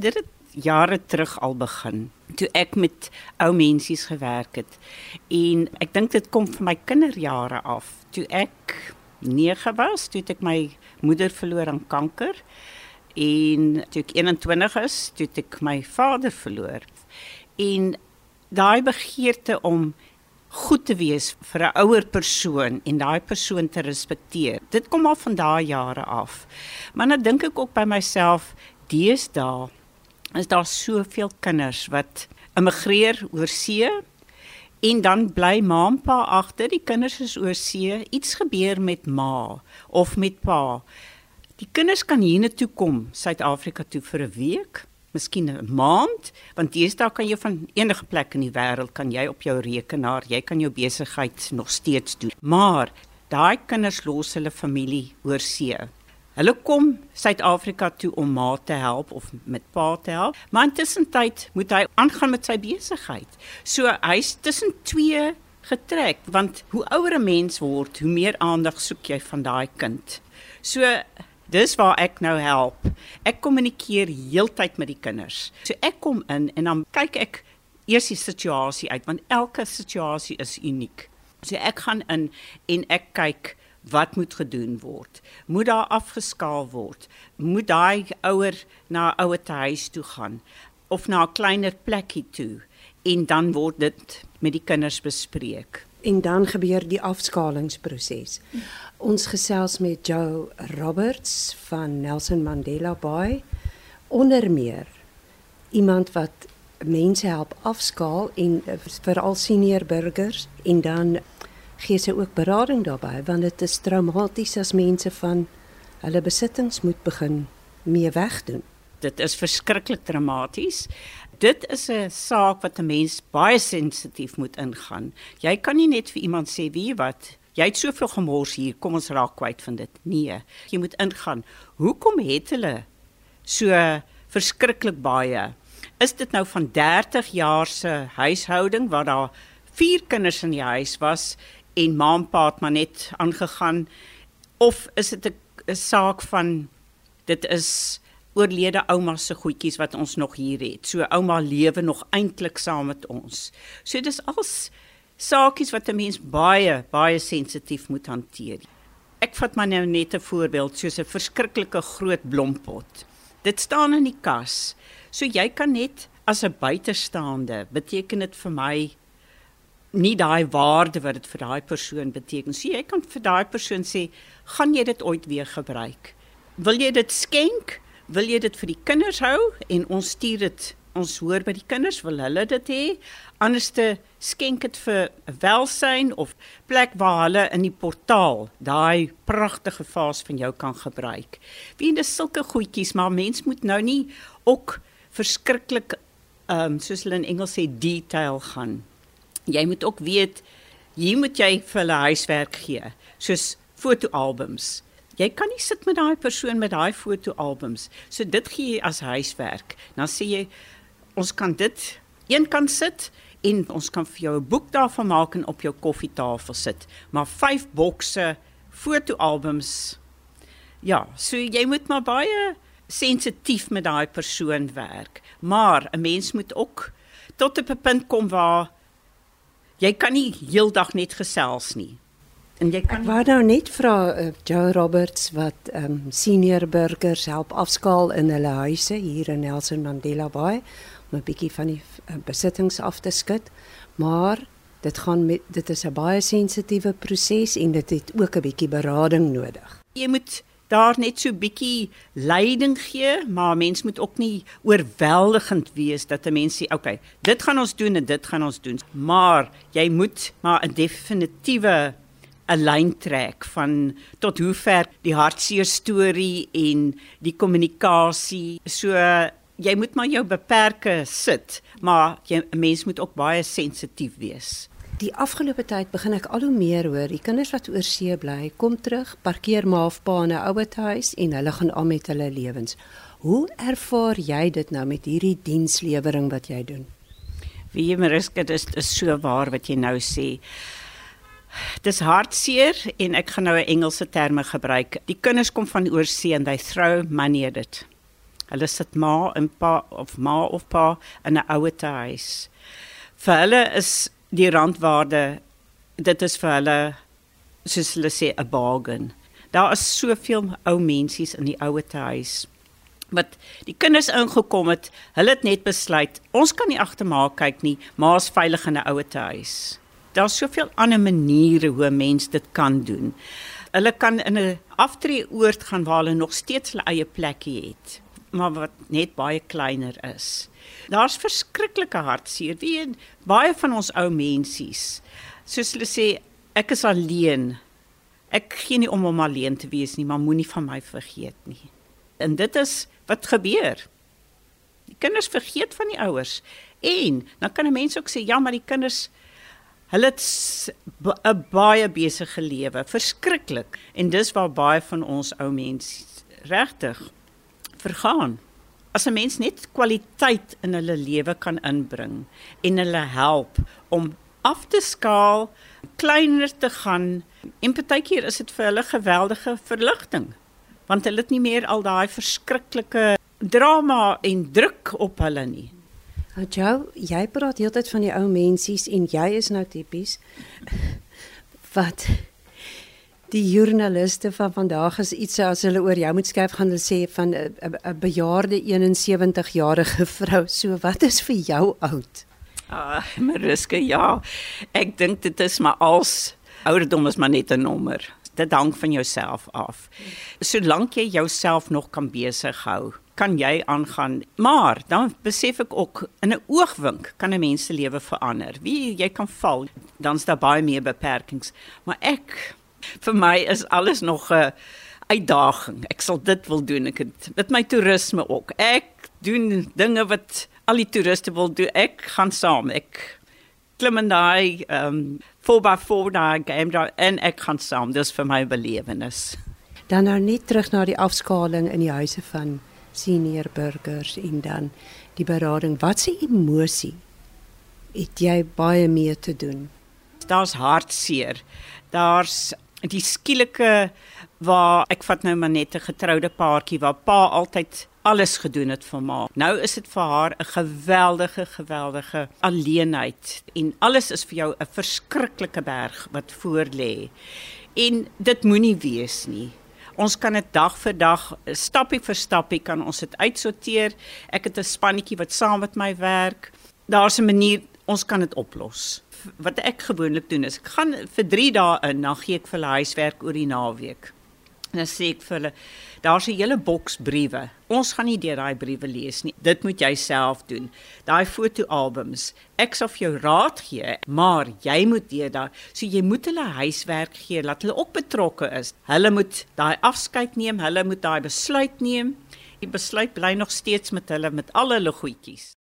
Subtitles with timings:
[0.00, 0.26] Dit het
[0.64, 2.08] jare terug al begin
[2.38, 3.10] toe ek met
[3.42, 4.78] ou mensies gewerk het.
[5.32, 7.92] En ek dink dit kom van my kinderjare af.
[8.14, 8.76] Toe ek
[9.20, 10.70] 9 was, toe ek my
[11.04, 12.38] moeder verloor aan kanker
[13.18, 16.86] en toe ek 21 is, toe ek my vader verloor.
[17.60, 17.94] En
[18.48, 19.92] daai begeerte om
[20.66, 24.58] goed te wees vir 'n ouer persoon en daai persoon te respekteer.
[24.70, 26.46] Dit kom al van daai jare af.
[26.94, 28.54] Maar nou dink ek ook by myself,
[28.88, 29.70] deesdae
[30.34, 33.88] is daar soveel kinders wat immigreer oor see
[34.80, 36.68] en dan bly ma en pa agter.
[36.68, 40.82] Die kinders is oor see, iets gebeur met ma of met pa.
[41.60, 47.10] Die kinders kan hiernatoe kom, Suid-Afrika toe vir 'n week miskien 'n maand, want deesdae
[47.10, 50.60] kan jy van enige plek in die wêreld kan jy op jou rekenaar, jy kan
[50.60, 52.30] jou besigheid nog steeds doen.
[52.40, 52.92] Maar
[53.28, 55.76] daai kinders los hulle familie oor see.
[56.40, 61.04] Hulle kom Suid-Afrika toe om ma te help of met pa te help, maar intussen
[61.12, 63.36] tyd moet hy aangaan met sy besigheid.
[63.60, 65.34] So hy's tussen twee
[65.68, 70.20] getrek want hoe ouer 'n mens word, hoe meer aandag soek jy van daai kind.
[70.62, 70.80] So
[71.50, 72.84] Dis waar ek nou help.
[73.26, 75.50] Ek kommunikeer heeltyd met die kinders.
[75.66, 77.44] So ek kom in en dan kyk ek
[77.90, 81.08] eers die situasie uit want elke situasie is uniek.
[81.42, 82.28] So ek gaan in
[82.68, 85.20] en ek kyk wat moet gedoen word.
[85.46, 87.08] Moet daar afgeskaal word?
[87.36, 90.42] Moet daai ouer na 'n ouer huis toe gaan
[90.88, 92.60] of na 'n kleiner plekkie toe
[93.02, 98.40] en dan word dit met die kinders bespreek en dan gebeur die afskalingsproses.
[98.96, 103.42] Ons gesels met Joe Roberts van Nelson Mandela Bay
[104.08, 104.86] onder meer
[105.70, 106.30] iemand wat
[106.84, 108.62] mense help afskaal en
[109.00, 111.18] veral senior burgers en dan
[111.80, 115.46] gee sy ook berading daarbey want dit is traumaties as mense van
[116.00, 117.46] hulle besittings moet begin
[117.82, 118.62] mee wegdoen.
[119.00, 120.86] Dit is verskriklik traumaties
[121.40, 125.12] dit is 'n saak wat 'n mens baie sensitief moet ingaan.
[125.40, 128.94] Jy kan nie net vir iemand sê wie wat jy het soveel gemors hier, kom
[128.94, 129.90] ons raak kwyt van dit.
[130.02, 131.44] Nee, jy moet ingaan.
[131.76, 132.84] Hoekom het hulle
[133.42, 133.66] so
[134.28, 135.54] verskriklik baie?
[135.98, 139.30] Is dit nou van 30 jaar se huishouding waar daar
[139.72, 141.36] vier kinders in die huis was
[141.74, 143.88] en ma en pa het maar net aangegaan
[144.58, 145.32] of is dit
[145.66, 146.68] 'n saak van
[147.24, 148.00] dit is
[148.34, 150.86] oorlede ouma se goedjies wat ons nog hier het.
[150.86, 153.50] So ouma lewe nog eintlik saam met ons.
[153.82, 154.70] So dis als
[155.16, 158.60] saakies wat 'n mens baie baie sensitief moet hanteer.
[159.20, 163.04] Ek vat maar nou net 'n voorbeeld soos 'n verskriklike groot blompot.
[163.42, 164.74] Dit staan in die kas.
[165.10, 168.90] So jy kan net as 'n buitestaande beteken dit vir my
[169.92, 172.54] nie daai waarde wat dit vir daai persoon beteken.
[172.54, 174.10] So jy kan vir daai persoon sê,
[174.56, 176.14] "Gaan jy dit ooit weer gebruik?
[176.56, 177.80] Wil jy dit skenk?"
[178.10, 179.38] wil jy dit vir die kinders hou
[179.70, 180.68] en ons stuur dit
[180.98, 182.84] ons hoor by die kinders wil hulle dit hê
[183.44, 183.84] anderste
[184.18, 185.12] skenk dit vir
[185.44, 186.34] welsyn of
[186.70, 191.38] plek waar hulle in die portaal daai pragtige vaas van jou kan gebruik.
[191.78, 194.02] Wie dis sulke goedjies maar mens moet nou nie
[194.50, 194.80] ook
[195.14, 195.94] verskriklik
[196.50, 198.80] ehm um, soos hulle in Engels sê detail gaan.
[199.52, 200.42] Jy moet ook weet
[200.94, 204.82] hier moet jy vir hulle huiswerk gee soos fotoalbums
[205.20, 207.88] jy kan nie sit met daai persoon met daai fotoalbums.
[208.08, 209.76] So dit gee jy as huiswerk.
[209.96, 210.44] Dan sê jy
[211.18, 211.86] ons kan dit
[212.30, 213.10] een kan sit
[213.44, 216.86] en ons kan vir jou 'n boek daarvan maak en op jou koffietafel sit.
[217.10, 218.36] Maar vyf bokse
[218.70, 219.98] fotoalbums.
[220.80, 222.56] Ja, so jy moet maar baie
[222.88, 225.20] sensitief met daai persoon werk.
[225.40, 226.92] Maar 'n mens moet ook
[227.36, 228.70] tot 'n punt kom waar
[229.80, 231.96] jy kan nie heeldag net gesels nie.
[232.60, 237.24] En jy kan wou nou net vra uh, Joe Roberts wat ehm um, senior burgers
[237.30, 240.60] help afskaal in hulle huise hier in Nelson Mandela Bay
[241.10, 243.48] om 'n bietjie van die uh, besittings af te skud.
[243.96, 244.44] Maar
[244.80, 248.68] dit gaan met dit is 'n baie sensitiewe proses en dit het ook 'n bietjie
[248.68, 249.80] berading nodig.
[249.92, 256.06] Jy moet daar net so bietjie leiding gee, maar mens moet ook nie oorweldigend wees
[256.06, 258.78] dat 'n mens sê, "Oké, okay, dit gaan ons doen en dit gaan ons doen."
[258.90, 261.94] Maar jy moet maar 'n definitiewe
[262.48, 268.60] 'n lyn trek van tot hoe ver die hartseer storie en die kommunikasie.
[268.64, 268.90] So
[269.56, 274.69] jy moet maar jou beperke sit, maar 'n mens moet ook baie sensitief wees.
[275.00, 278.50] Die afgelope tyd begin ek al hoe meer hoor, die kinders wat oor see bly,
[278.60, 282.06] kom terug, parkeer maar op pa in 'n ouer huis en hulle gaan aan met
[282.06, 282.76] hulle lewens.
[283.24, 286.86] Hoe ervaar jy dit nou met hierdie dienslewering wat jy doen?
[287.72, 290.38] Wie maar is, dit is so waar wat jy nou sê.
[291.82, 294.98] Dis hartseer en ek gaan nou 'n Engelse terme gebruik.
[295.06, 297.86] Die kinders kom van oorsee en they throw money at it.
[298.50, 302.48] Hulle sit ma en pa of ma of pa in 'n ouer huis.
[303.16, 305.40] Vir hulle is die randwaarde
[305.96, 306.78] dit is vir hulle
[307.66, 309.12] soos hulle sê 'n bargain.
[309.50, 312.46] Daar is soveel ou mensies in die ouer huis
[313.10, 313.36] wat
[313.66, 314.90] die kinders ingekom het.
[315.18, 319.10] Hulle het net besluit ons kan nie agtermaak kyk nie, ma's veilig in 'n ouer
[319.12, 319.78] huis.
[320.12, 323.14] Daar's soveel ander maniere hoe mens dit kan doen.
[323.72, 328.00] Hulle kan in 'n aftreeoord gaan waar hulle nog steeds hulle eie plekkie het,
[328.30, 330.48] maar wat net baie kleiner is.
[330.88, 332.58] Daar's verskriklike hartseer.
[332.60, 332.94] Wie
[333.28, 335.00] baie van ons ou mensies,
[335.44, 336.06] soos hulle sê,
[336.58, 337.56] ek is alleen.
[338.30, 341.70] Ek gee nie om om alleen te wees nie, maar moenie van my vergeet nie.
[342.22, 343.86] En dit is wat gebeur.
[344.90, 346.40] Die kinders vergeet van die ouers.
[346.80, 349.08] En dan kan 'n mens ook sê ja, maar die kinders
[349.90, 350.22] Hulle het
[351.02, 353.78] 'n baie besige lewe, verskriklik.
[353.94, 356.04] En dis waar baie van ons ou mense
[356.42, 357.10] regtig
[357.80, 358.38] vergaan.
[358.92, 362.26] As 'n mens net kwaliteit in hulle lewe kan inbring
[362.62, 363.56] en hulle help
[363.88, 365.50] om af te skaal,
[365.96, 367.24] kleiner te gaan,
[367.60, 370.32] en partykeer is dit vir hulle geweldige verligting,
[370.86, 375.70] want hulle het nie meer al daai verskriklike drama en druk op hulle nie.
[376.50, 380.18] Jou, jy praat heeltyd van die ou mensies en jy is nou tipies
[381.74, 382.06] wat
[383.32, 387.06] die joernaliste van vandag is iets as hulle oor jou moet skryf gaan hulle sê
[387.10, 390.44] van 'n bejaarde 71-jarige vrou.
[390.46, 392.24] So wat is vir jou oud?
[392.68, 394.20] Ah, Mariska, ja.
[394.72, 398.14] Ek dink dit is maar als ouderdom is maar net 'n nommer.
[398.34, 399.88] Dit hang van jouself af.
[400.40, 404.22] Solank jy jouself nog kan besig hou, kan jy aangaan.
[404.36, 408.54] Maar dan besef ek ook in 'n oogwink kan 'n mens se lewe verander.
[408.62, 409.66] Wie jy kan val,
[409.98, 411.52] dan's daar baie meer beperkings.
[411.84, 412.54] Maar ek
[413.00, 414.52] vir my is alles nog 'n
[415.10, 415.84] uitdaging.
[415.90, 416.86] Ek sal dit wil doen.
[416.86, 418.52] Ek het met my toerisme ook.
[418.56, 421.68] Ek doen dinge wat al die toeriste wil doen.
[421.74, 422.70] Ek gaan saam.
[422.70, 423.18] Ek
[423.80, 427.92] klim in daai ehm um, 4x4 daai game daar en ek gaan saam.
[427.92, 429.36] Dis vir my belewenis.
[429.88, 432.60] Dan nou net terug na die afskaling in die huise van
[432.92, 434.70] senior burgers en dan
[435.18, 435.78] die berading.
[435.80, 436.94] Wat se emosie
[437.94, 439.68] het jy baie mee te doen?
[440.30, 441.42] Daar's hartseer.
[441.90, 442.52] Daar's
[442.88, 443.90] die skielike
[444.38, 448.84] waar ek vat nou maar net 'n getroude paartjie waar pa altyd alles gedoen het
[448.84, 449.28] vir ma.
[449.34, 454.66] Nou is dit vir haar 'n geweldige geweldige alleenheid en alles is vir jou 'n
[454.72, 457.10] verskriklike berg wat voor lê.
[457.76, 459.50] En dit moenie wees nie
[460.00, 463.92] ons kan dit dag vir dag, stappie vir stappie kan ons dit uitsorteer.
[464.32, 466.52] Ek het 'n spannetjie wat saam met my werk.
[466.88, 467.60] Daar's 'n manier
[467.90, 469.00] ons kan dit oplos.
[469.42, 472.60] Wat ek gewoonlik doen is ek gaan vir 3 dae in, dan gee ek vir
[472.60, 474.12] hulle huiswerk oor die naweek.
[474.70, 475.50] Dan sê ek vir hulle,
[476.04, 477.50] daar's 'n hele boks briewe.
[477.68, 479.34] Ons gaan nie deur daai briewe lees nie.
[479.42, 480.70] Dit moet jy self doen.
[481.04, 482.32] Daai fotoalbums.
[482.56, 486.46] Ek sal vir jou raad gee, maar jy moet deur daai so jy moet hulle
[486.54, 488.74] huiswerk gee, laat hulle ook betrokke is.
[488.86, 492.16] Hulle moet daai afskeid neem, hulle moet daai besluit neem.
[492.60, 495.56] Die besluit bly nog steeds met hulle met al hulle goedjies.